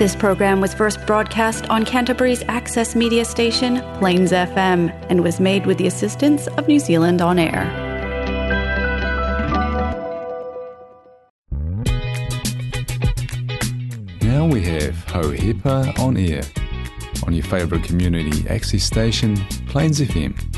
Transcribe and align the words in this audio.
This 0.00 0.16
program 0.16 0.62
was 0.62 0.72
first 0.72 1.04
broadcast 1.06 1.68
on 1.68 1.84
Canterbury's 1.84 2.42
access 2.48 2.96
media 2.96 3.22
station, 3.26 3.82
Plains 3.98 4.32
FM, 4.32 4.88
and 5.10 5.22
was 5.22 5.38
made 5.40 5.66
with 5.66 5.76
the 5.76 5.86
assistance 5.86 6.46
of 6.46 6.66
New 6.66 6.78
Zealand 6.78 7.20
On 7.20 7.38
Air. 7.38 7.66
Now 14.22 14.46
we 14.46 14.62
have 14.62 14.94
Hohepa 15.04 15.98
on 15.98 16.16
air 16.16 16.44
on 17.26 17.34
your 17.34 17.44
favourite 17.44 17.84
community 17.84 18.48
access 18.48 18.82
station, 18.82 19.36
Plains 19.66 20.00
FM. 20.00 20.49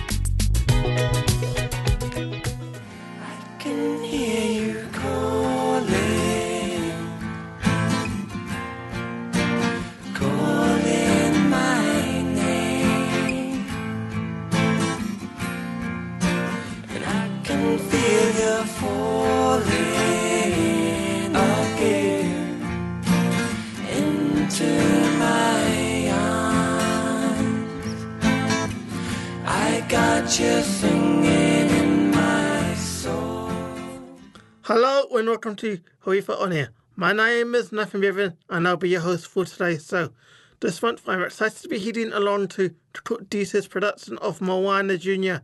Hello 34.66 35.08
and 35.10 35.26
welcome 35.26 35.56
to 35.56 35.80
Hohepa 36.04 36.40
On 36.40 36.52
Air. 36.52 36.68
My 36.94 37.12
name 37.12 37.56
is 37.56 37.72
Nathan 37.72 38.00
Bevan 38.00 38.36
and 38.48 38.68
I'll 38.68 38.76
be 38.76 38.90
your 38.90 39.00
host 39.00 39.26
for 39.26 39.44
today. 39.44 39.76
So, 39.76 40.12
this 40.60 40.80
month 40.80 41.08
I'm 41.08 41.20
excited 41.20 41.60
to 41.62 41.68
be 41.68 41.80
heading 41.80 42.12
along 42.12 42.46
to, 42.48 42.72
Cook 42.92 43.28
Deese's 43.28 43.66
production 43.66 44.18
of 44.18 44.40
Moana 44.40 44.98
Jr. 44.98 45.38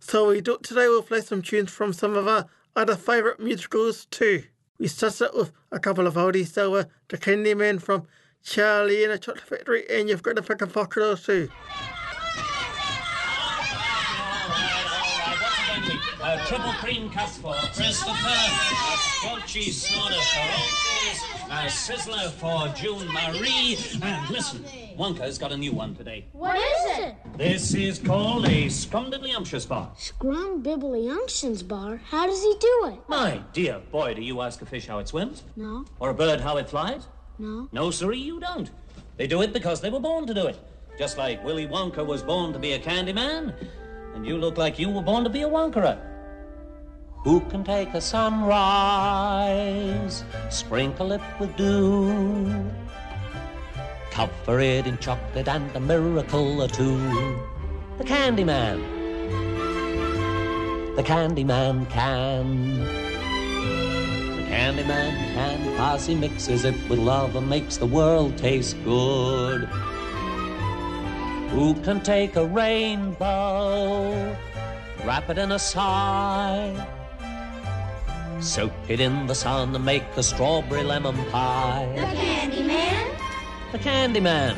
So, 0.00 0.30
we 0.30 0.40
do, 0.40 0.56
today 0.62 0.88
we'll 0.88 1.02
play 1.02 1.20
some 1.20 1.42
tunes 1.42 1.72
from 1.72 1.92
some 1.92 2.16
of 2.16 2.26
our 2.26 2.46
other 2.74 2.96
favourite 2.96 3.38
musicals 3.38 4.06
too. 4.06 4.44
We 4.78 4.88
started 4.88 5.32
with 5.34 5.52
a 5.70 5.78
couple 5.78 6.06
of 6.06 6.14
oldies, 6.14 6.48
so 6.48 6.74
uh, 6.74 6.84
The 7.08 7.18
Candyman 7.18 7.82
from 7.82 8.06
Charlie 8.42 9.04
and 9.04 9.12
the 9.12 9.18
Chocolate 9.18 9.44
Factory, 9.44 9.84
and 9.90 10.08
you've 10.08 10.22
got 10.22 10.42
pick 10.46 10.62
a 10.62 10.66
pocket 10.66 11.02
or 11.02 11.16
two. 11.18 11.50
Uh, 16.34 16.44
triple 16.46 16.72
cream 16.72 17.08
cuss 17.10 17.38
for 17.38 17.54
Christopher. 17.54 18.12
A 18.26 18.96
smoked 19.20 19.46
cheese 19.46 19.86
for 19.86 20.00
Otis. 20.02 21.22
A 21.46 21.68
sizzler 21.68 22.28
for 22.32 22.66
June 22.74 23.06
Marie. 23.06 23.78
And 24.02 24.28
listen, 24.30 24.64
Wonka's 24.98 25.38
got 25.38 25.52
a 25.52 25.56
new 25.56 25.70
one 25.70 25.94
today. 25.94 26.24
What 26.32 26.56
is 26.56 26.98
it? 26.98 27.14
This 27.36 27.72
is 27.74 28.00
called 28.00 28.46
a 28.46 28.64
scrumdiddlyumptious 28.66 29.68
bar. 29.68 29.92
Scrum 29.96 30.60
Bibbly 30.60 31.68
bar. 31.68 31.98
How 31.98 32.26
does 32.26 32.42
he 32.42 32.56
do 32.58 32.90
it? 32.92 32.98
My 33.06 33.40
dear 33.52 33.78
boy, 33.92 34.14
do 34.14 34.22
you 34.22 34.40
ask 34.40 34.60
a 34.60 34.66
fish 34.66 34.88
how 34.88 34.98
it 34.98 35.06
swims? 35.06 35.44
No, 35.54 35.84
Or 36.00 36.10
a 36.10 36.14
bird 36.14 36.40
how 36.40 36.56
it 36.56 36.68
flies? 36.68 37.06
no. 37.38 37.68
No, 37.70 37.92
sirree, 37.92 38.18
you 38.18 38.40
don't. 38.40 38.72
They 39.18 39.28
do 39.28 39.42
it 39.42 39.52
because 39.52 39.80
they 39.80 39.90
were 39.90 40.00
born 40.00 40.26
to 40.26 40.34
do 40.34 40.48
it. 40.48 40.58
Just 40.98 41.16
like 41.16 41.44
Willy 41.44 41.68
Wonka 41.68 42.04
was 42.04 42.24
born 42.24 42.52
to 42.52 42.58
be 42.58 42.72
a 42.72 42.78
candy 42.80 43.12
man, 43.12 43.54
and 44.16 44.26
you 44.26 44.36
look 44.36 44.58
like 44.58 44.80
you 44.80 44.90
were 44.90 45.02
born 45.02 45.22
to 45.22 45.30
be 45.30 45.42
a 45.42 45.48
Wonkerer. 45.48 45.96
Who 47.24 47.40
can 47.40 47.64
take 47.64 47.94
a 47.94 48.02
sunrise, 48.02 48.54
sprinkle 50.50 51.12
it 51.12 51.22
with 51.40 51.56
dew, 51.56 52.70
cover 54.10 54.60
it 54.60 54.86
in 54.86 54.98
chocolate 54.98 55.48
and 55.48 55.74
a 55.74 55.80
miracle 55.80 56.60
or 56.60 56.68
two? 56.68 56.98
The 57.96 58.04
Candy 58.04 58.44
Man. 58.44 58.78
The 60.96 61.02
Candy 61.02 61.44
Man 61.44 61.86
can. 61.86 62.84
The 64.36 64.42
Candyman 64.42 65.14
can, 65.32 65.76
cause 65.78 66.04
he 66.06 66.14
mixes 66.14 66.66
it 66.66 66.74
with 66.90 66.98
love 66.98 67.36
and 67.36 67.48
makes 67.48 67.78
the 67.78 67.86
world 67.86 68.36
taste 68.36 68.76
good. 68.84 69.64
Who 71.52 71.72
can 71.84 72.02
take 72.02 72.36
a 72.36 72.44
rainbow, 72.44 74.36
wrap 75.06 75.30
it 75.30 75.38
in 75.38 75.52
a 75.52 75.58
sigh, 75.58 76.86
soak 78.40 78.72
it 78.88 79.00
in 79.00 79.26
the 79.26 79.34
sun 79.34 79.74
and 79.74 79.84
make 79.84 80.04
a 80.16 80.22
strawberry 80.22 80.82
lemon 80.82 81.16
pie? 81.30 81.88
The 81.94 82.00
candyman? 82.00 83.14
The 83.72 83.78
Candyman. 83.80 84.56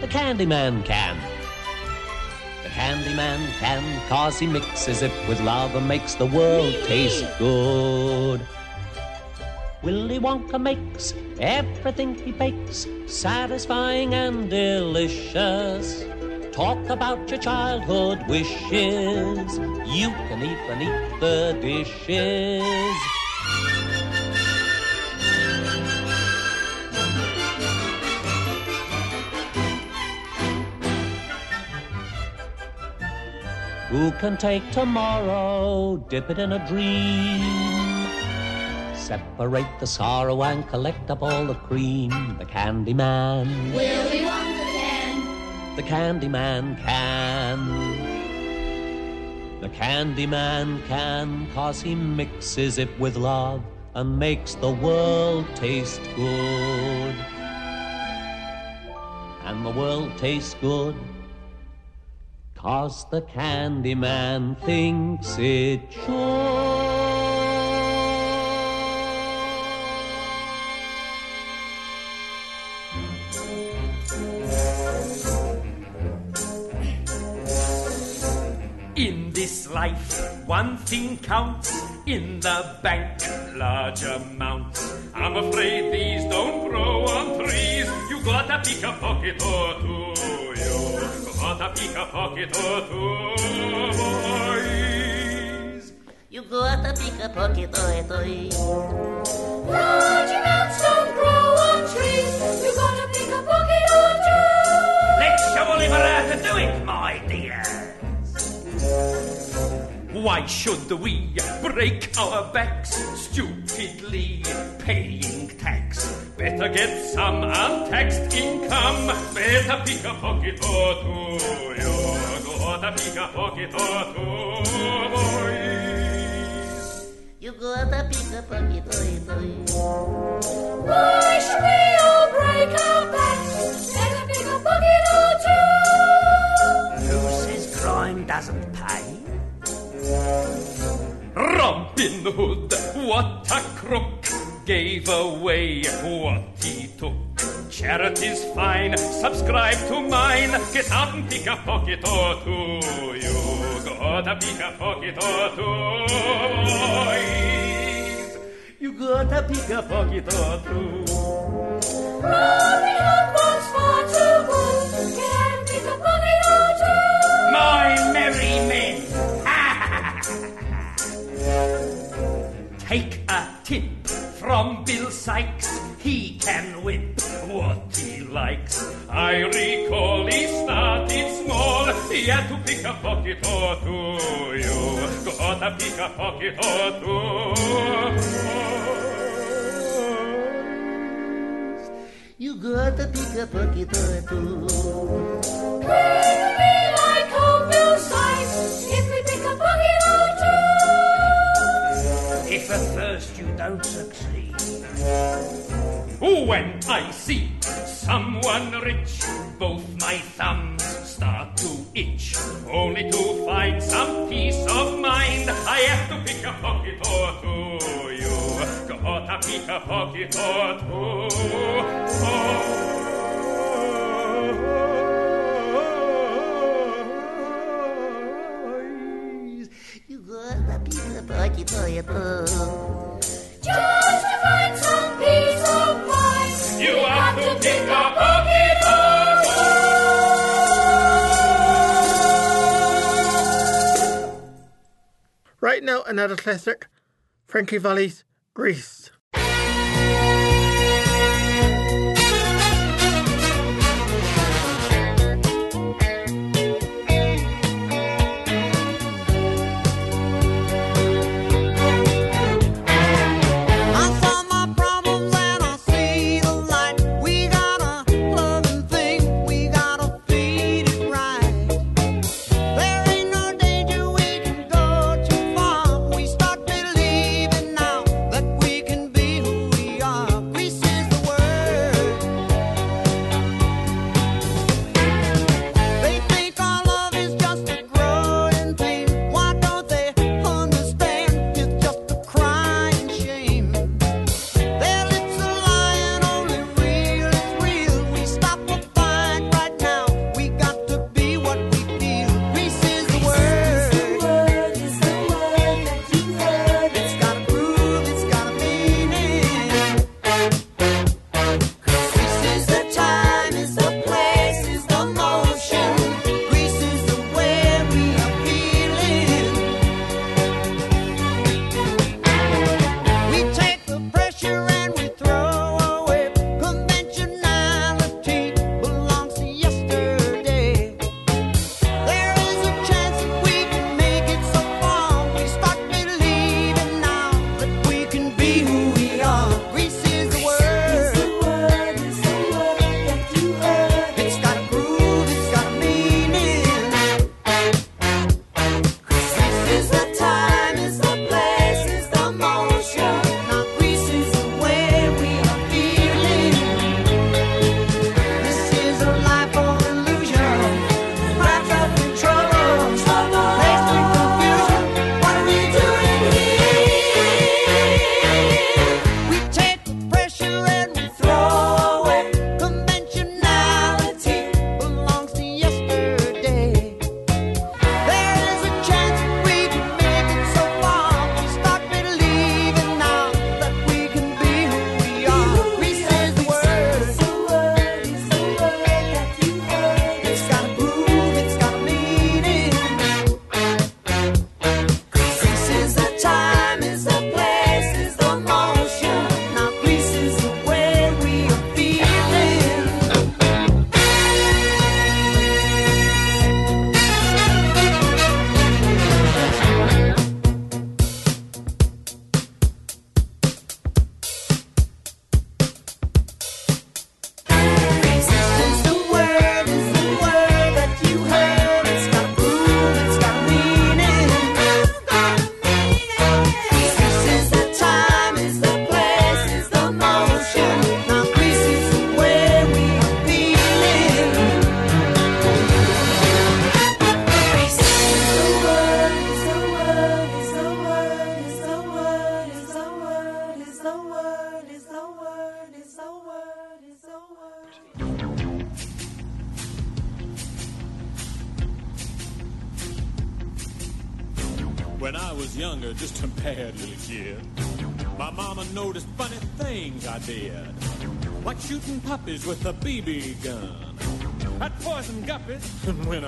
The 0.00 0.06
Candyman 0.06 0.84
can. 0.84 1.18
The 2.62 2.68
Candyman 2.68 3.40
can, 3.58 4.08
cause 4.08 4.38
he 4.38 4.46
mixes 4.46 5.02
it 5.02 5.12
with 5.28 5.40
love 5.40 5.74
and 5.74 5.88
makes 5.88 6.14
the 6.14 6.26
world 6.26 6.72
taste 6.84 7.26
good. 7.38 8.40
Willy 9.82 10.20
Wonka 10.20 10.60
makes 10.60 11.12
everything 11.40 12.14
he 12.14 12.32
bakes 12.32 12.86
satisfying 13.06 14.14
and 14.14 14.48
delicious. 14.48 16.04
Talk 16.60 16.90
about 16.90 17.30
your 17.30 17.38
childhood 17.38 18.28
wishes. 18.28 19.56
You 19.96 20.10
can 20.28 20.42
even 20.44 20.82
eat 20.82 21.18
the 21.18 21.56
dishes. 21.58 22.62
Who 33.88 34.10
can 34.20 34.36
take 34.36 34.70
tomorrow, 34.70 35.96
dip 36.10 36.28
it 36.28 36.38
in 36.38 36.52
a 36.52 36.68
dream? 36.68 37.40
Separate 38.94 39.78
the 39.80 39.86
sorrow 39.86 40.42
and 40.42 40.68
collect 40.68 41.10
up 41.10 41.22
all 41.22 41.46
the 41.46 41.54
cream. 41.54 42.36
The 42.38 42.44
Candy 42.44 42.92
Man. 42.92 44.49
The 45.80 45.86
Candy 45.86 46.28
Man 46.28 46.76
can. 46.76 47.58
The 49.62 49.70
Candy 49.70 50.26
Man 50.26 50.82
can, 50.86 51.50
cause 51.54 51.80
he 51.80 51.94
mixes 51.94 52.76
it 52.76 52.90
with 53.00 53.16
love 53.16 53.62
and 53.94 54.18
makes 54.18 54.56
the 54.56 54.70
world 54.70 55.46
taste 55.54 56.02
good. 56.14 57.14
And 59.46 59.64
the 59.64 59.70
world 59.70 60.12
tastes 60.18 60.54
good. 60.60 60.94
Cause 62.54 63.06
the 63.08 63.22
Candy 63.22 63.94
Man 63.94 64.56
thinks 64.56 65.38
it 65.38 65.80
should. 65.90 66.79
One 80.50 80.76
thing 80.78 81.16
counts 81.18 81.70
in 82.06 82.40
the 82.40 82.76
bank, 82.82 83.22
large 83.54 84.02
amounts. 84.02 84.80
I'm 85.14 85.36
afraid 85.36 85.92
these 85.92 86.24
don't 86.24 86.68
grow 86.68 87.04
on 87.06 87.38
trees. 87.38 87.86
You 88.10 88.20
gotta 88.24 88.58
pick 88.66 88.82
a 88.82 88.90
pocket 88.98 89.40
or 89.46 89.74
two. 89.78 90.10
You 90.58 90.74
gotta 91.38 91.68
pick 91.78 91.94
a 91.96 92.04
pocket 92.06 92.50
or 92.66 92.80
two, 92.88 93.36
boys. 94.40 95.84
You 96.30 96.42
gotta 96.42 96.92
pick 97.00 97.14
a 97.22 97.28
pocket 97.28 97.70
or 97.78 98.02
toy. 98.10 98.50
Large 99.70 100.32
amounts 100.34 100.82
don't 100.82 101.10
grow 101.14 101.46
on 101.68 101.78
trees. 101.94 102.34
You 102.64 102.72
gotta 102.74 103.06
pick 103.14 103.30
a 103.38 103.40
pocket 103.50 103.86
or 104.02 104.12
two. 104.26 104.50
Let's 105.22 105.42
show 105.54 105.66
Oliver 105.74 106.02
how 106.10 106.26
to 106.26 106.36
do 106.42 106.52
it, 106.58 106.74
my 106.84 107.22
dear. 107.28 107.69
Why 110.20 110.44
should 110.44 110.92
we 111.00 111.32
break 111.62 112.12
our 112.18 112.52
backs 112.52 112.94
stupidly 113.18 114.42
paying 114.78 115.48
tax? 115.56 116.12
Better 116.36 116.68
get 116.68 117.06
some 117.06 117.42
untaxed 117.42 118.34
income. 118.36 119.06
Better 119.34 119.82
pick 119.86 120.04
a 120.04 120.12
pocket 120.20 120.62
or 120.62 120.94
two. 121.00 121.40
You 121.80 121.92
gotta 122.58 122.92
pick 122.92 123.16
a 123.16 123.28
pocket 123.32 123.72
or 123.72 124.12
two, 124.12 125.08
boys. 125.14 126.60
You 127.40 127.52
gotta 127.52 128.04
pick 128.12 128.32
a 128.36 128.42
pocket 128.42 128.84
or 128.92 129.24
toy. 129.24 129.48
Why 130.84 131.38
should 131.40 131.62
we 131.64 131.80
all 132.04 132.26
break 132.36 132.72
our 132.76 133.04
backs? 133.10 133.94
Better 133.94 134.24
pick 134.28 134.44
a 134.44 134.48
pocket 134.68 135.04
or 135.16 135.32
two. 135.46 137.08
Who 137.08 137.18
says 137.40 137.64
crime 137.80 138.20
doesn't 138.26 138.60
pay? 138.64 138.69
Robin 141.34 142.24
Hood, 142.24 142.72
what 143.06 143.50
a 143.50 143.60
crook, 143.76 144.26
gave 144.66 145.08
away 145.08 145.82
what 146.02 146.42
he 146.62 146.88
took. 146.98 147.14
Charity's 147.70 148.44
fine. 148.52 148.96
Subscribe 148.96 149.78
to 149.88 150.00
mine. 150.00 150.50
Get 150.72 150.90
out 150.90 151.14
and 151.14 151.30
pick 151.30 151.46
a 151.46 151.56
pocket 151.56 152.06
or 152.06 152.34
two. 152.42 152.80
You 153.16 153.80
gotta 153.84 154.36
pick 154.36 154.60
a 154.60 154.72
pocket 154.76 155.16
or 155.22 155.50
two. 155.56 156.06
You 158.80 158.92
gotta 158.92 159.42
pick 159.48 159.70
a 159.70 159.82
pocket 159.82 160.34
or 160.34 160.60
two. 160.66 161.04
Robin 162.22 162.96
Hood 162.98 163.19
I 179.30 179.42
recall 179.42 180.26
he 180.26 180.48
started 180.48 181.28
small. 181.44 181.86
He 182.10 182.24
had 182.26 182.48
to 182.48 182.56
pick 182.66 182.82
a 182.84 182.94
pocket 182.94 183.46
or 183.46 183.76
two. 183.86 184.18
You 184.58 184.98
gotta 185.24 185.70
pick 185.78 185.98
a 185.98 186.08
pocket 186.18 186.58
or 186.58 186.90
two. 186.98 187.54
You 192.38 192.56
gotta 192.56 193.06
pick 193.06 193.34
a 193.38 193.46
pocket 193.46 193.96
or 193.96 194.20
two. 194.28 194.66
We'll 194.66 195.86
be 196.58 196.74
like 196.98 197.30
old 197.30 197.70
Bill 197.70 197.94
Sikes 197.98 198.90
if 198.98 199.04
we 199.12 199.18
pick 199.30 199.44
a 199.46 199.54
pocket 199.62 200.02
or 200.10 200.26
two. 200.42 200.66
If 202.52 202.66
at 202.68 202.84
first 202.96 203.38
you 203.38 203.46
don't 203.56 203.84
succeed. 203.84 204.56
Oh, 206.20 206.44
when 206.46 206.80
I 206.88 207.12
see 207.12 207.59
someone 208.00 208.72
rich, 208.80 209.20
both 209.58 209.84
my 210.00 210.16
thumbs 210.36 210.82
start 211.04 211.56
to 211.58 211.68
itch. 211.94 212.34
Only 212.70 213.10
to 213.10 213.44
find 213.44 213.82
some 213.82 214.28
peace 214.28 214.64
of 214.68 214.98
mind, 214.98 215.50
I 215.50 215.80
have 215.90 216.08
to 216.08 216.16
pick 216.24 216.42
a 216.44 216.52
pocket 216.62 216.98
or 217.06 217.28
two. 217.42 217.78
You 218.22 218.36
gotta 218.88 219.38
pick 219.46 219.68
a 219.68 219.80
pocket 219.80 220.34
or 220.36 220.78
two. 220.80 221.28
Oh. 222.22 222.40
You 230.08 230.18
gotta 230.18 230.80
pick 230.84 231.04
a 231.18 231.22
pocket 231.22 231.70
or 231.72 232.46
two. 232.46 233.09
Right 245.80 245.86
now, 245.86 246.02
another 246.02 246.36
classic 246.36 246.88
Frankie 247.46 247.78
Valli's 247.78 248.22
Grease. 248.52 249.10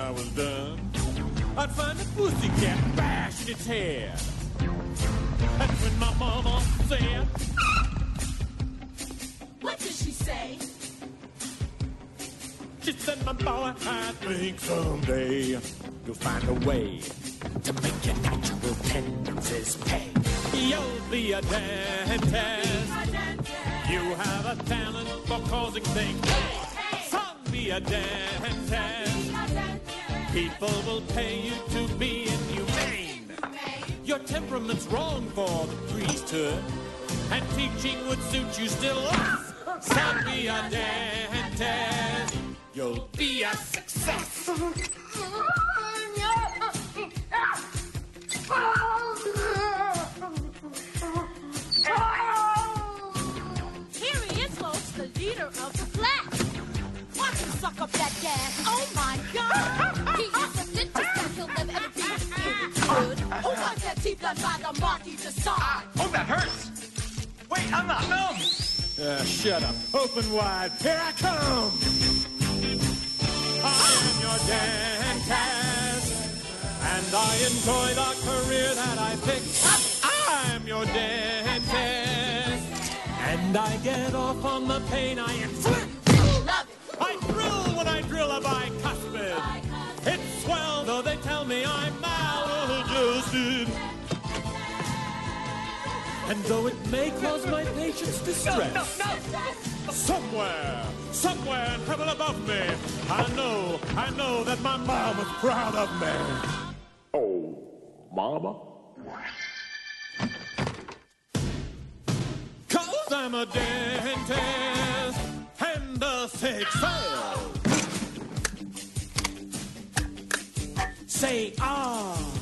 I 0.03 0.11
was 0.11 0.27
done, 0.31 0.77
I'd 1.55 1.71
find 1.71 1.97
a 1.97 2.03
pussycat 2.17 2.95
bash 2.97 3.45
in 3.45 3.53
its 3.53 3.65
head. 3.65 4.19
That's 5.57 5.81
when 5.81 5.97
my 5.97 6.13
mama 6.15 6.61
said, 6.89 7.25
What 9.61 9.79
did 9.79 9.93
she 9.93 10.11
say? 10.11 10.57
She 12.81 12.91
said, 12.91 13.25
my 13.25 13.31
boy, 13.31 13.71
I 13.85 14.11
think 14.19 14.59
someday 14.59 15.57
you'll 16.05 16.15
find 16.15 16.49
a 16.49 16.67
way 16.67 16.99
to 17.63 17.73
make 17.81 18.05
your 18.05 18.17
natural 18.17 18.75
tendencies 18.83 19.77
pay. 19.85 20.09
You'll 20.53 20.99
be 21.09 21.31
a 21.31 21.41
dentist. 21.43 22.93
You 23.89 24.01
have 24.15 24.59
a 24.59 24.63
talent 24.65 25.07
for 25.27 25.39
causing 25.47 25.83
things. 25.83 26.27
Son, 27.07 27.37
be 27.49 27.69
a 27.69 27.79
dentist. 27.79 29.13
People 30.33 30.73
will 30.87 31.01
pay 31.13 31.39
you 31.39 31.53
to 31.69 31.87
be 31.99 32.27
inhumane. 32.27 33.31
Your 34.03 34.17
temperament's 34.17 34.87
wrong 34.87 35.29
for 35.35 35.67
the 35.67 35.75
priesthood, 35.93 36.63
and 37.29 37.47
teaching 37.51 38.07
would 38.07 38.19
suit 38.23 38.59
you 38.59 38.67
still 38.67 38.95
less. 38.95 39.53
Dentist. 40.71 42.35
You'll 42.73 43.07
be 43.15 43.43
a 43.43 43.53
success. 43.55 44.49
Here 53.93 54.21
he 54.29 54.41
is, 54.41 54.55
folks, 54.57 54.89
the 54.93 55.07
leader 55.19 55.45
of 55.45 55.73
the 55.73 55.85
class. 55.95 56.33
Watch 57.17 57.37
him 57.37 57.51
suck 57.61 57.79
up 57.81 57.91
that 57.91 58.13
gas. 58.23 58.63
Oh 58.65 58.87
my 58.95 59.02
wants 64.23 64.41
that 64.41 64.55
teeth 64.57 64.63
by 64.63 64.71
the 64.71 64.79
Marquis 64.79 65.15
de 65.15 65.31
Sade? 65.31 65.83
Oh, 65.99 66.09
that 66.11 66.25
hurts. 66.25 67.27
Wait, 67.49 67.73
I'm 67.73 67.87
not 67.87 68.07
numb. 68.09 68.37
Uh, 69.01 69.23
shut 69.23 69.63
up. 69.63 69.75
Open 69.93 70.31
wide. 70.31 70.71
Here 70.81 71.01
I 71.01 71.11
come. 71.13 71.71
I 73.65 73.67
am 74.03 74.21
your 74.21 74.37
dentist, 74.47 76.13
and 76.81 77.15
I 77.15 77.35
enjoy 77.49 77.93
the 77.95 78.11
career 78.27 78.75
that 78.75 78.97
I 78.99 79.15
picked. 79.23 79.65
I'm 80.03 80.67
your 80.67 80.85
dentist, 80.85 81.73
and 83.19 83.57
I 83.57 83.77
get 83.77 84.13
off 84.13 84.43
on 84.45 84.67
the 84.67 84.79
pain 84.91 85.19
I 85.19 85.33
inflict. 85.41 85.87
I 86.99 87.17
thrill 87.21 87.75
when 87.77 87.87
I 87.87 88.01
drill 88.01 88.31
a 88.31 88.41
bicuspid. 88.41 89.37
It's 90.05 90.43
swell, 90.43 90.83
though 90.85 91.01
they 91.01 91.15
tell 91.17 91.45
me 91.45 91.63
I'm 91.65 91.99
maladjusted. 92.01 93.62
And 96.29 96.41
though 96.45 96.67
it 96.67 96.89
may 96.89 97.11
cause 97.21 97.45
my 97.47 97.65
patients 97.65 98.19
distress, 98.21 99.01
somewhere, 99.91 100.85
somewhere 101.11 101.73
in 101.75 101.81
heaven 101.81 102.07
above 102.07 102.47
me, 102.47 102.61
I 103.09 103.27
know, 103.35 103.79
I 103.97 104.09
know 104.11 104.43
that 104.45 104.61
my 104.61 104.77
mom 104.77 105.19
is 105.19 105.27
proud 105.39 105.75
of 105.75 105.89
me. 106.01 106.07
Oh, 107.13 107.57
mama? 108.13 108.55
Cause 112.69 113.11
I'm 113.11 113.35
a 113.35 113.45
dentist 113.45 115.19
and 115.59 116.03
a 116.03 116.29
sick 116.29 116.67
soul. 116.67 117.33
Say 121.05 121.53
ah. 121.59 122.32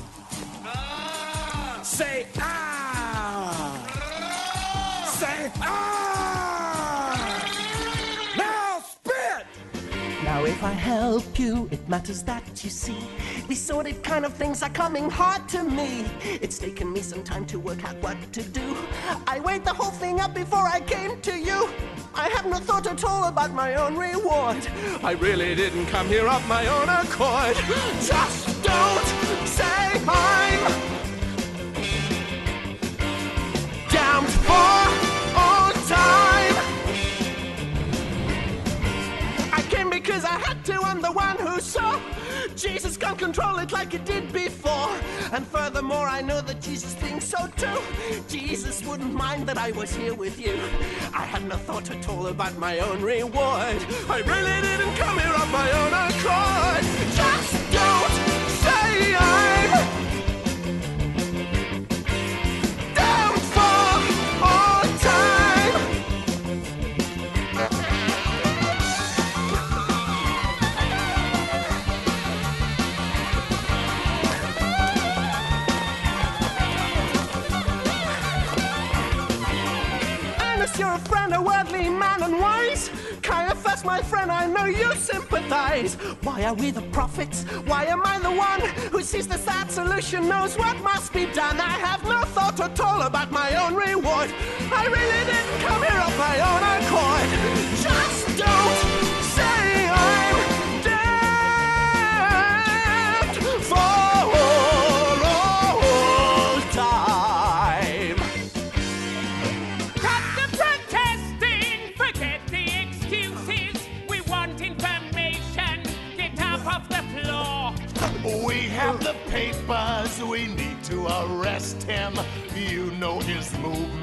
Help 11.12 11.38
you, 11.38 11.68
it 11.72 11.89
matters 11.89 12.24
that 12.24 12.63
you 12.63 12.70
see. 12.70 12.96
These 13.50 13.60
sordid 13.60 14.01
kind 14.01 14.24
of 14.25 14.34
things 14.34 14.63
are 14.63 14.70
coming 14.70 15.10
hard 15.10 15.44
to 15.50 15.62
me. 15.62 16.06
It's 16.24 16.58
taken 16.58 16.94
me 16.94 17.01
some 17.01 17.22
time 17.22 17.46
to 17.48 17.60
work 17.60 17.84
out 17.84 17.98
what 18.01 18.18
to 18.32 18.41
do. 18.41 18.77
I 19.27 19.41
weighed 19.41 19.65
the 19.65 19.74
whole 19.74 19.91
thing 19.91 20.22
up 20.22 20.34
before 20.34 20.65
I 20.77 20.80
came 20.80 21.20
to 21.20 21.38
you. 21.38 21.70
I 22.15 22.30
have 22.30 22.46
no 22.46 22.60
thought 22.68 22.88
at 22.88 23.03
all 23.03 23.25
about 23.25 23.51
my 23.51 23.75
own 23.75 23.98
reward. 23.98 24.65
I 25.03 25.12
really 25.27 25.53
didn't 25.53 25.88
come 25.88 26.08
here 26.08 26.30
of 26.30 26.48
my 26.48 26.65
own 26.77 26.88
accord. 26.88 27.58
Just 28.12 28.63
don't 28.63 29.08
say 29.46 29.84
I'm 30.08 30.80
Because 40.12 40.25
I 40.25 40.39
had 40.39 40.65
to. 40.65 40.74
I'm 40.84 41.01
the 41.01 41.13
one 41.13 41.38
who 41.38 41.62
saw 41.62 41.98
Jesus 42.58 42.98
can't 42.98 43.18
control 43.18 43.60
it 43.60 43.72
like 43.72 43.94
it 43.94 44.03
did 44.03 44.34
before. 44.34 44.91
And 45.32 45.48
furthermore, 45.48 46.06
I 46.06 46.20
know 46.20 46.41
that 46.41 46.60
Jesus 46.60 46.94
thinks 46.96 47.24
so 47.24 47.48
too. 47.56 47.80
Jesus 48.27 48.86
wouldn't 48.86 49.13
mind 49.13 49.48
that 49.48 49.58
I 49.58 49.72
was 49.72 49.96
here 49.96 50.13
with 50.13 50.38
you. 50.38 50.60
I 51.13 51.24
had 51.24 51.48
no 51.48 51.56
thought 51.56 51.89
at 51.91 52.10
all 52.10 52.27
about 52.27 52.58
my 52.58 52.80
own 52.80 53.01
reward. 53.01 53.77
I 54.10 54.22
really 54.25 54.62
didn't 54.62 54.98
come 54.98 55.18
here 55.18 55.34
of 55.34 55.50
my 55.50 55.72
own 55.80 55.94
accord. 55.94 56.84
Just 57.15 57.61
you're 80.81 80.93
a 80.93 81.00
friend, 81.11 81.31
a 81.35 81.39
worldly 81.39 81.89
man 81.89 82.23
and 82.23 82.39
wise. 82.39 82.89
Caiaphas, 83.21 83.85
my 83.85 84.01
friend, 84.01 84.31
I 84.31 84.47
know 84.47 84.65
you 84.65 84.91
sympathize. 84.95 85.93
Why 86.25 86.43
are 86.45 86.55
we 86.55 86.71
the 86.71 86.81
prophets? 86.97 87.43
Why 87.69 87.85
am 87.85 88.01
I 88.03 88.17
the 88.17 88.35
one 88.50 88.61
who 88.91 89.01
sees 89.03 89.27
the 89.27 89.38
sad 89.38 89.69
solution, 89.69 90.27
knows 90.27 90.57
what 90.57 90.75
must 90.81 91.13
be 91.13 91.25
done? 91.27 91.57
I 91.59 91.75
have 91.88 92.03
no 92.03 92.21
thought 92.35 92.59
at 92.59 92.79
all 92.79 93.03
about 93.03 93.31
my 93.31 93.40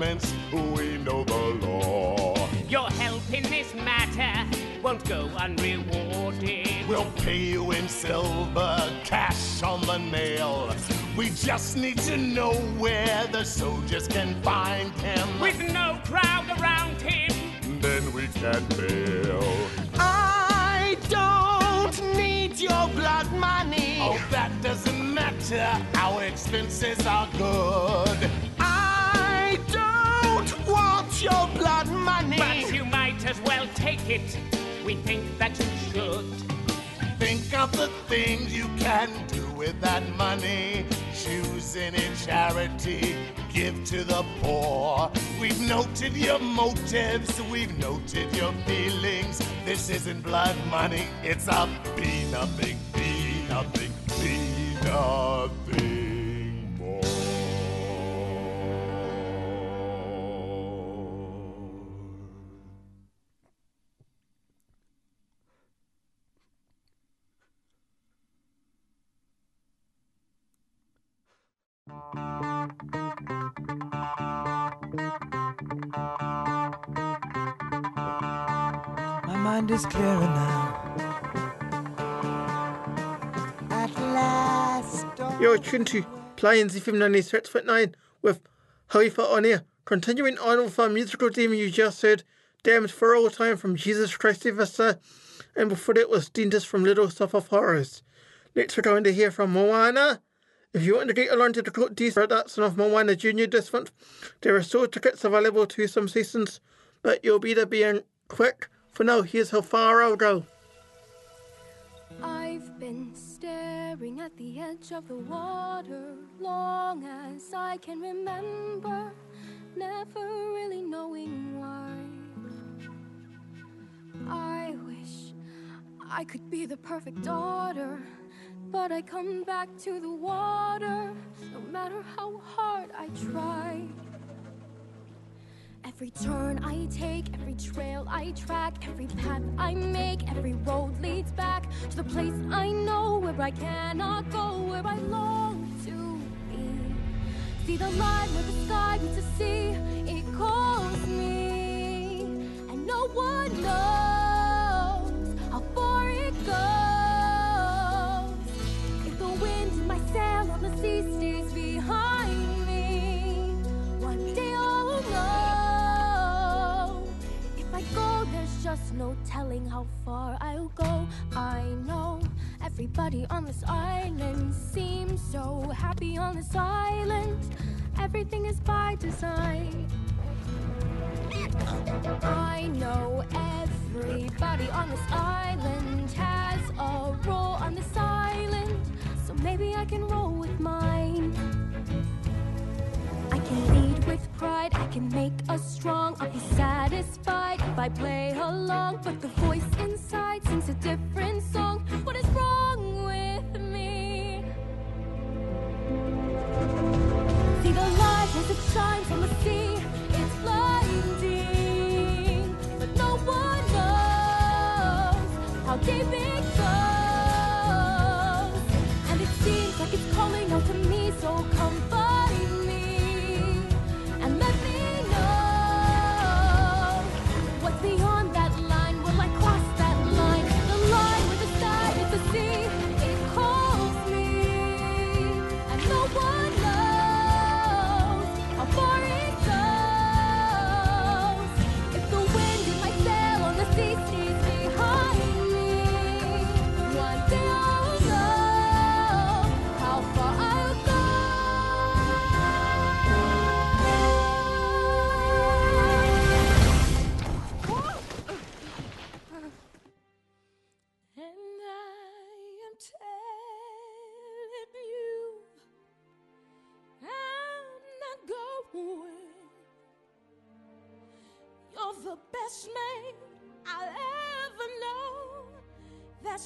his 0.01 0.33
we 0.53 0.99
know 0.99 1.25
the 1.25 1.67
law. 1.67 2.49
Your 2.69 2.89
help 2.91 3.23
in 3.33 3.43
this 3.45 3.75
matter 3.75 4.47
won't 4.83 5.05
go 5.09 5.29
unrewarded. 5.37 6.87
We'll 6.89 7.11
pay 7.17 7.39
you 7.39 7.73
in 7.73 7.89
silver, 7.89 8.91
cash 9.05 9.63
on 9.63 9.81
the 9.83 9.99
nail. 9.99 10.75
We 11.17 11.31
just 11.31 11.77
need 11.77 11.99
to 11.99 12.17
know 12.17 12.55
where 12.79 13.27
the 13.33 13.45
soldiers 13.45 14.07
can 14.07 14.41
find 14.43 14.93
him. 15.01 15.41
With 15.41 15.61
no 15.73 15.99
crowd 16.05 16.47
around 16.61 17.01
him. 17.03 17.33
Then 17.81 18.13
we 18.13 18.29
can 18.29 18.65
bail. 18.77 19.43
I 19.95 20.97
don't 21.09 22.17
need 22.17 22.59
your 22.61 22.89
blood 22.95 23.33
money. 23.33 23.99
Oh, 24.01 24.21
that 24.31 24.53
doesn't 24.63 25.15
matter. 25.15 25.69
Our 25.95 26.23
expenses 26.25 27.05
are 27.07 27.29
good. 27.37 28.08
Well 33.45 33.67
take 33.75 34.09
it. 34.09 34.39
we 34.85 34.95
think 34.95 35.23
that 35.39 35.59
you 35.59 35.67
should. 35.91 36.27
Think 37.19 37.53
of 37.59 37.73
the 37.73 37.89
things 38.07 38.57
you 38.57 38.69
can 38.79 39.11
do 39.27 39.45
with 39.53 39.81
that 39.81 40.03
money. 40.17 40.87
Choose 41.15 41.77
any 41.77 42.05
charity, 42.25 43.17
give 43.53 43.85
to 43.87 44.05
the 44.05 44.25
poor. 44.41 45.11
We've 45.41 45.61
noted 45.69 46.17
your 46.17 46.39
motives, 46.39 47.43
we've 47.51 47.77
noted 47.79 48.35
your 48.37 48.53
feelings. 48.67 49.41
This 49.65 49.91
isn't 49.91 50.23
blood 50.23 50.57
money, 50.71 51.07
it's 51.23 51.49
a 51.49 51.69
B, 51.97 52.31
nothing, 52.31 52.79
B, 52.95 53.45
nothing, 53.49 53.93
B, 54.21 54.77
nothing 54.85 55.88
mind 79.59 79.71
is 79.73 79.87
clearer 79.87 80.21
now. 80.21 80.95
At 83.71 83.93
last. 83.99 85.07
You're 85.41 85.59
tuned 85.59 85.89
to 85.89 86.05
Plains 86.37 86.77
FM 86.77 86.95
96.9 86.95 87.95
with 88.23 88.41
Hohepa 88.91 89.29
on 89.33 89.45
air. 89.45 89.65
Continuing 89.85 90.39
on 90.39 90.63
with 90.63 90.79
our 90.79 90.89
musical 90.89 91.31
theme 91.31 91.55
you 91.55 91.71
just 91.71 92.03
heard, 92.03 92.23
Damned 92.63 92.93
for 92.93 93.17
All 93.17 93.31
Time 93.31 93.57
from 93.57 93.75
Jesus 93.75 94.17
Christ 94.17 94.45
Superstar, 94.45 95.01
and 95.57 95.69
before 95.69 95.95
that 95.95 96.09
was 96.09 96.29
Dentist 96.29 96.69
from 96.69 96.85
Little 96.85 97.09
Shop 97.09 97.35
of 97.35 97.49
Horrors. 97.49 98.05
Next 98.55 98.77
we're 98.77 98.83
going 98.83 99.03
to 99.05 99.13
hear 99.13 99.33
from 99.33 99.53
Moana. 99.53 100.21
If 100.73 100.85
you 100.85 100.95
want 100.95 101.09
to 101.09 101.15
get 101.15 101.33
along 101.33 101.55
to 101.55 101.63
the 101.63 101.73
Court 101.73 101.97
D 101.97 102.13
production 102.13 102.63
of 102.63 102.77
Moana 102.77 103.17
Junior 103.17 103.49
this 103.49 103.73
month, 103.73 103.91
there 104.43 104.55
are 104.55 104.63
still 104.63 104.87
tickets 104.87 105.25
available 105.25 105.67
to 105.67 105.89
some 105.89 106.07
seasons, 106.07 106.61
but 107.03 107.25
you'll 107.25 107.41
be 107.41 107.55
there 107.55 107.67
being 107.67 108.03
quick. 108.29 108.69
For 108.99 109.05
now, 109.05 109.23
here's 109.23 109.51
how 109.51 109.61
far 109.61 110.03
I'll 110.03 110.17
go. 110.17 110.43
I've 112.21 112.81
been 112.81 113.15
staring 113.15 114.19
at 114.19 114.37
the 114.37 114.59
edge 114.59 114.91
of 114.91 115.07
the 115.07 115.15
water 115.15 116.17
long 116.41 117.05
as 117.05 117.55
I 117.55 117.77
can 117.77 118.01
remember, 118.01 119.13
never 119.77 120.27
really 120.53 120.83
knowing 120.83 121.61
why. 121.61 121.93
I 124.27 124.75
wish 124.85 125.33
I 126.11 126.25
could 126.25 126.51
be 126.51 126.67
the 126.67 126.79
perfect 126.79 127.23
daughter, 127.23 128.01
but 128.73 128.91
I 128.91 129.03
come 129.03 129.45
back 129.45 129.69
to 129.85 130.01
the 130.01 130.11
water 130.11 131.15
no 131.53 131.61
matter 131.71 132.03
how 132.17 132.39
hard 132.39 132.91
I 132.99 133.07
try. 133.31 133.87
Every 136.01 136.11
turn 136.11 136.61
I 136.63 136.87
take, 136.93 137.25
every 137.35 137.55
trail 137.55 138.07
I 138.09 138.31
track, 138.31 138.87
every 138.87 139.09
path 139.09 139.43
I 139.59 139.75
make, 139.75 140.31
every 140.31 140.53
road 140.53 140.95
leads 141.03 141.33
back 141.33 141.67
to 141.91 141.97
the 141.97 142.05
place 142.05 142.35
I 142.53 142.71
know 142.71 143.19
where 143.19 143.35
I 143.43 143.51
cannot 143.51 144.31
go, 144.31 144.59
where 144.59 144.87
I 144.87 144.95
long 144.95 145.69
to 145.87 146.21
be. 146.55 147.67
See 147.67 147.77
the 147.77 147.91
line 147.91 148.29
where 148.33 148.45
the 148.45 148.53
sky 148.65 148.99
meets 149.03 149.17
the 149.17 149.23
sea, 149.37 149.75
it 150.07 150.25
calls 150.37 151.05
me, 151.09 152.21
and 152.71 152.87
no 152.87 153.09
one 153.09 153.61
knows 153.61 153.98
no 168.99 169.17
telling 169.25 169.65
how 169.65 169.87
far 170.05 170.37
I'll 170.41 170.73
go. 170.75 171.07
I 171.37 171.63
know 171.87 172.21
everybody 172.61 173.25
on 173.31 173.45
this 173.45 173.63
island 173.69 174.53
seems 174.53 175.21
so 175.23 175.71
happy 175.73 176.19
on 176.19 176.35
this 176.35 176.53
island. 176.57 177.39
Everything 178.01 178.47
is 178.47 178.59
by 178.59 178.97
design. 178.97 179.87
I 182.23 182.67
know 182.75 183.25
everybody 183.33 184.69
on 184.71 184.91
this 184.91 185.07
island 185.13 186.11
has 186.13 186.61
a 186.71 187.17
role 187.25 187.55
on 187.67 187.77
this 187.77 187.97
island, 187.97 188.81
so 189.25 189.33
maybe 189.35 189.77
I 189.77 189.85
can 189.85 190.05
roll 190.09 190.33
with 190.33 190.59
mine. 190.59 191.33
I 193.31 193.39
can 193.39 193.59
lead 193.75 194.05
with 194.07 194.28
pride, 194.39 194.73
I 194.75 194.87
can 194.87 195.09
make 195.09 195.33
us 195.49 195.63
strong. 195.75 196.17
I'll 196.21 196.31
be 196.31 196.39
satisfied 196.39 197.61
if 197.61 197.79
I 197.79 197.89
play 197.89 198.31
along, 198.39 199.01
but 199.03 199.21
the 199.21 199.29
voice 199.47 199.67
inside 199.81 200.45
sings 200.47 200.69
a 200.69 200.75
different 200.75 201.43
song. 201.43 201.81
What 202.05 202.15
is 202.17 202.27
wrong 202.29 203.05
with 203.05 203.61
me? 203.61 204.45
See 207.63 207.73
the 207.73 207.89
light 208.03 208.31
as 208.41 208.51
it 208.55 208.61
shines 208.73 209.11
on 209.11 209.21
the 209.23 209.33
sea. 209.43 209.71
It's 210.21 210.35
blinding, 210.45 211.77
but 212.79 212.91
no 212.97 213.11
one 213.39 213.65
knows 213.75 215.31
how 215.67 215.77
deep 215.89 216.13
it 216.13 216.45
goes. 216.63 217.43
And 219.11 219.19
it 219.21 219.33
seems 219.43 219.75
like 219.81 219.93
it's 219.93 220.09
calling 220.15 220.53
out 220.53 220.65
to 220.67 220.75
me, 220.75 221.13
so 221.21 221.31
what's 227.97 228.18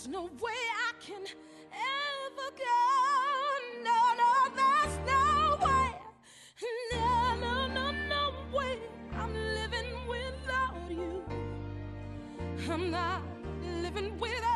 There's 0.02 0.14
no 0.14 0.24
way 0.24 0.62
I 0.88 0.92
can 0.98 1.22
ever 1.22 2.48
go. 2.58 2.82
No, 3.84 3.98
no, 4.18 4.32
there's 4.56 4.96
no 5.06 5.22
way. 5.64 5.90
No, 6.92 7.36
no, 7.36 7.68
no, 7.68 7.92
no 8.08 8.22
way. 8.56 8.78
I'm 9.14 9.32
living 9.32 9.90
without 10.08 10.74
you. 10.90 11.22
I'm 12.68 12.90
not 12.90 13.22
living 13.80 14.18
without 14.18 14.51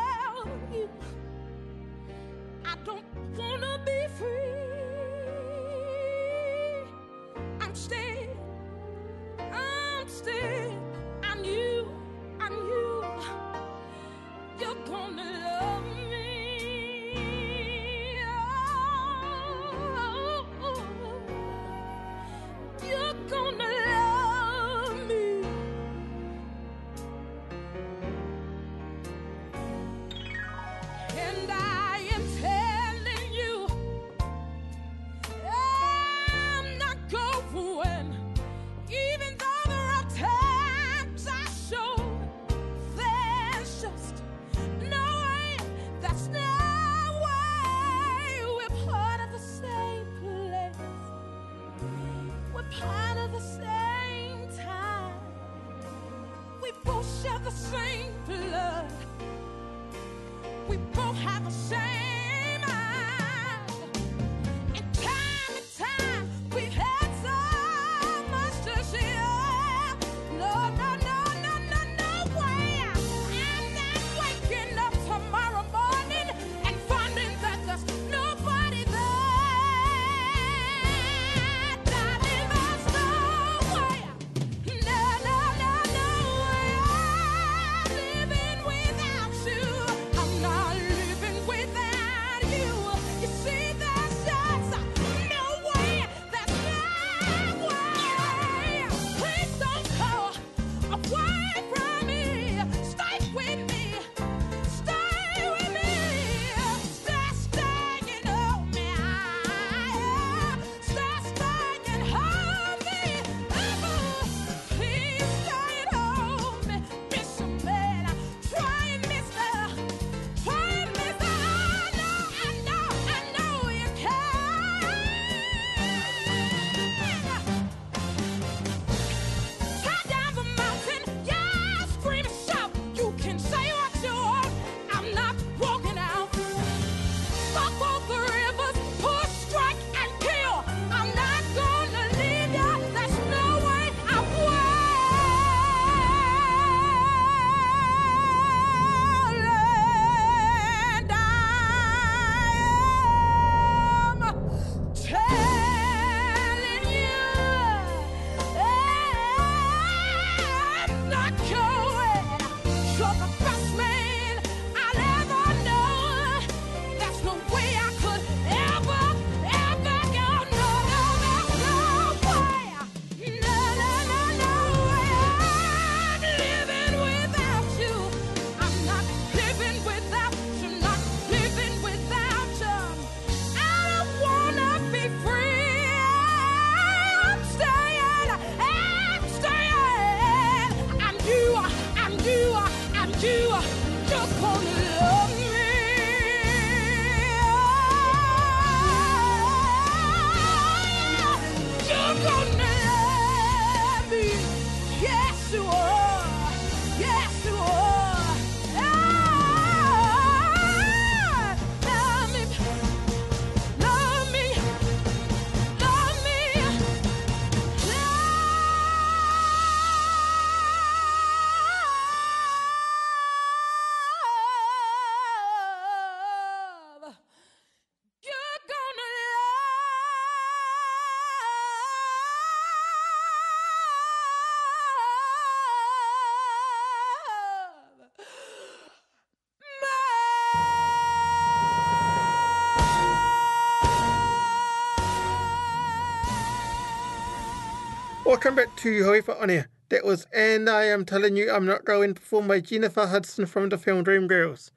Welcome 248.37 248.55
back 248.55 248.77
to 248.77 249.03
Hohepa 249.03 249.41
On 249.41 249.49
Air. 249.49 249.71
That 249.89 250.05
was 250.05 250.27
And 250.31 250.69
I 250.69 250.85
Am 250.85 251.07
Telling 251.07 251.39
You 251.39 251.51
I'm 251.51 251.65
Not 251.65 251.87
Going, 251.87 252.13
performed 252.13 252.49
by 252.49 252.61
Jennifer 252.61 253.07
Hudson 253.07 253.47
from 253.47 253.71
the 253.71 253.79
film 253.79 254.05
Dreamgirls. 254.05 254.73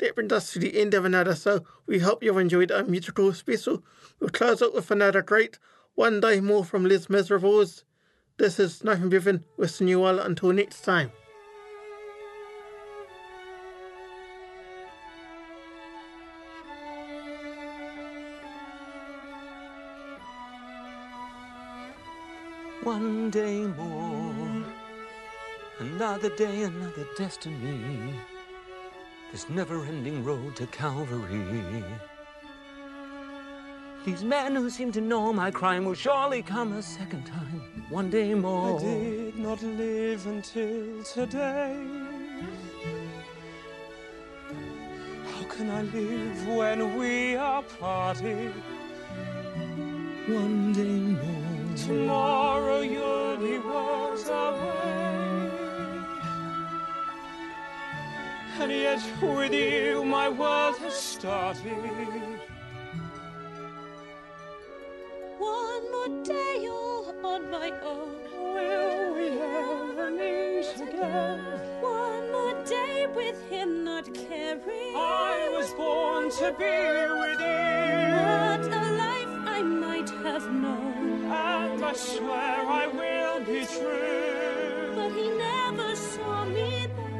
That 0.00 0.16
brings 0.16 0.32
us 0.32 0.52
to 0.52 0.58
the 0.58 0.80
end 0.80 0.94
of 0.94 1.04
another 1.04 1.36
show. 1.36 1.64
We 1.86 2.00
hope 2.00 2.24
you've 2.24 2.36
enjoyed 2.38 2.72
our 2.72 2.82
musical 2.82 3.32
special. 3.32 3.84
We'll 4.18 4.30
close 4.30 4.60
out 4.62 4.74
with 4.74 4.90
another 4.90 5.22
great 5.22 5.60
One 5.94 6.18
Day 6.18 6.40
More 6.40 6.64
from 6.64 6.86
Les 6.86 7.08
Miserables. 7.08 7.84
This 8.36 8.58
is 8.58 8.82
Nathan 8.82 9.10
Bevan 9.10 9.44
you 9.78 10.02
all 10.02 10.18
until 10.18 10.52
next 10.52 10.80
time. 10.80 11.12
One 22.94 23.28
day 23.28 23.62
more, 23.66 24.64
another 25.80 26.28
day, 26.36 26.62
another 26.62 27.04
destiny. 27.18 28.14
This 29.32 29.48
never 29.48 29.84
ending 29.84 30.22
road 30.22 30.54
to 30.54 30.66
Calvary. 30.68 31.82
These 34.04 34.22
men 34.22 34.54
who 34.54 34.70
seem 34.70 34.92
to 34.92 35.00
know 35.00 35.32
my 35.32 35.50
crime 35.50 35.84
will 35.84 35.94
surely 35.94 36.40
come 36.40 36.72
a 36.74 36.82
second 36.82 37.24
time. 37.26 37.84
One 37.90 38.10
day 38.10 38.32
more. 38.32 38.78
I 38.78 38.82
did 38.84 39.38
not 39.40 39.60
live 39.60 40.28
until 40.28 41.02
today. 41.02 41.76
How 45.32 45.44
can 45.48 45.68
I 45.68 45.82
live 45.82 46.46
when 46.46 46.96
we 46.96 47.34
are 47.34 47.64
parted? 47.80 48.52
One 50.28 50.72
day 50.72 50.98
more. 51.24 51.43
Tomorrow 51.76 52.80
you'll 52.82 53.36
be 53.36 53.58
worlds 53.58 54.28
away. 54.28 55.50
And 58.60 58.70
yet 58.70 59.02
with 59.20 59.52
you 59.52 60.04
my 60.04 60.28
world 60.28 60.76
has 60.78 60.94
started. 60.94 61.74
One 65.38 65.90
more 65.90 66.22
day 66.22 66.68
all 66.70 67.12
on 67.24 67.50
my 67.50 67.70
own. 67.82 68.22
Will 68.54 69.14
we 69.14 69.28
ever 69.40 70.10
meet 70.12 70.72
again? 70.76 71.40
One 71.82 72.30
more 72.30 72.64
day 72.64 73.08
with 73.14 73.38
him 73.50 73.82
not 73.84 74.14
caring. 74.14 74.94
I 74.96 75.50
was 75.56 75.72
born 75.72 76.30
to 76.38 76.52
be 76.56 76.76
with 77.20 77.40
you. 77.40 78.14
What 78.30 78.64
a 78.72 78.84
life 79.04 79.34
I 79.56 79.62
might 79.62 80.10
have 80.22 80.48
known. 80.52 80.93
And 81.34 81.84
I 81.84 81.92
swear 81.94 82.58
I 82.82 82.86
will 83.00 83.38
be 83.44 83.60
true. 83.66 84.92
But 84.96 85.10
he 85.18 85.26
never 85.46 85.96
saw 85.96 86.44
me 86.44 86.86
there. 86.96 87.14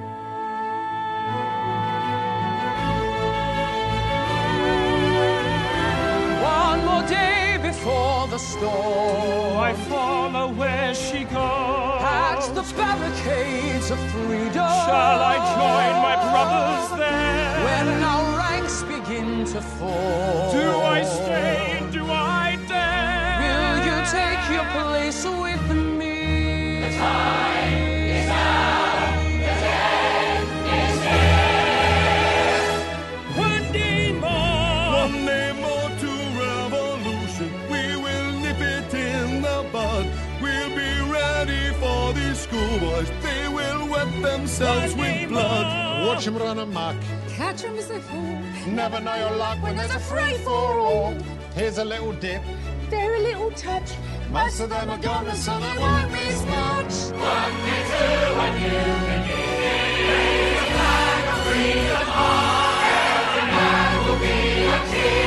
One 6.43 6.81
more 6.89 7.07
day 7.09 7.59
before 7.71 8.29
the 8.29 8.39
storm. 8.39 9.59
I 9.69 9.73
follow 9.89 10.47
where 10.53 10.95
she 10.95 11.25
goes. 11.25 12.03
At 12.03 12.43
the 12.55 12.65
barricades 12.77 13.91
of 13.91 13.99
freedom. 14.13 14.71
Shall 14.87 15.21
I 15.35 15.37
join 15.59 15.95
my 16.09 16.17
brothers 16.31 16.89
there? 17.03 17.55
When 17.67 17.89
our 18.13 18.27
ranks 18.39 18.77
begin 18.95 19.45
to 19.55 19.61
fall. 19.61 20.53
Do 20.53 20.67
I 20.97 21.03
stay? 21.03 21.83
Do 21.91 22.03
I 22.07 22.09
dare? 22.09 22.13
Will 22.15 22.43
you 22.43 22.44
take 24.15 24.45
your 24.57 24.67
place 24.77 25.25
with 25.25 25.67
me? 25.99 26.17
The 26.85 26.91
time 26.99 27.73
is 28.19 28.27
now. 28.29 29.11
The 29.41 29.75
end 30.31 30.49
is 30.81 30.99
here. 31.13 31.55
One 33.49 33.67
day 33.73 34.05
more. 34.25 34.87
One 35.03 35.17
day 35.31 35.49
more 35.65 35.91
to 36.03 36.13
revolution. 36.45 37.51
We 37.73 37.83
will 38.05 38.31
nip 38.45 38.61
it 38.77 38.93
in 38.95 39.43
the 39.47 39.59
bud. 39.73 40.07
We'll 40.43 40.73
be 40.83 40.93
ready 41.19 41.65
for 41.81 42.01
these 42.19 42.39
schoolboys. 42.47 43.09
They 43.27 43.43
will 43.49 43.83
wet 43.93 44.11
themselves 44.23 44.95
with 44.95 45.29
blood. 45.29 46.07
Watch 46.07 46.25
them 46.27 46.37
run 46.37 46.59
amok. 46.61 46.97
Catch 47.37 47.37
Catch 47.39 47.65
'em 47.65 47.77
as 47.83 47.89
they 47.89 48.03
fall. 48.11 48.39
Never 48.81 48.99
know 49.07 49.17
your 49.25 49.35
luck 49.45 49.59
when 49.65 49.75
there's 49.79 49.95
a 50.03 50.05
free 50.11 50.37
for 50.47 50.65
all. 50.89 51.15
Here's 51.59 51.79
a 51.79 51.87
little 51.95 52.13
dip. 52.25 52.43
Very 52.95 53.21
little 53.29 53.51
touch. 53.51 53.91
Most 54.31 54.61
of 54.61 54.71
them 54.71 54.89
are 54.89 54.99
gone, 54.99 55.35
so 55.35 55.53
they 55.59 55.77
won't 55.83 56.11
miss 56.13 56.39
much. 56.47 56.95
One 57.19 57.57
day, 57.67 57.83
two, 57.91 58.43
and 58.45 58.55
you 58.63 58.81
begin. 59.11 59.51
Raise 60.11 60.61
a 60.63 60.69
flag 60.75 61.25
of 61.33 61.39
freedom 61.47 62.09
high. 62.19 63.27
Every 63.27 63.47
man 63.57 63.93
will 64.05 64.21
be 64.25 64.37
a 64.65 64.79
king. 64.93 65.24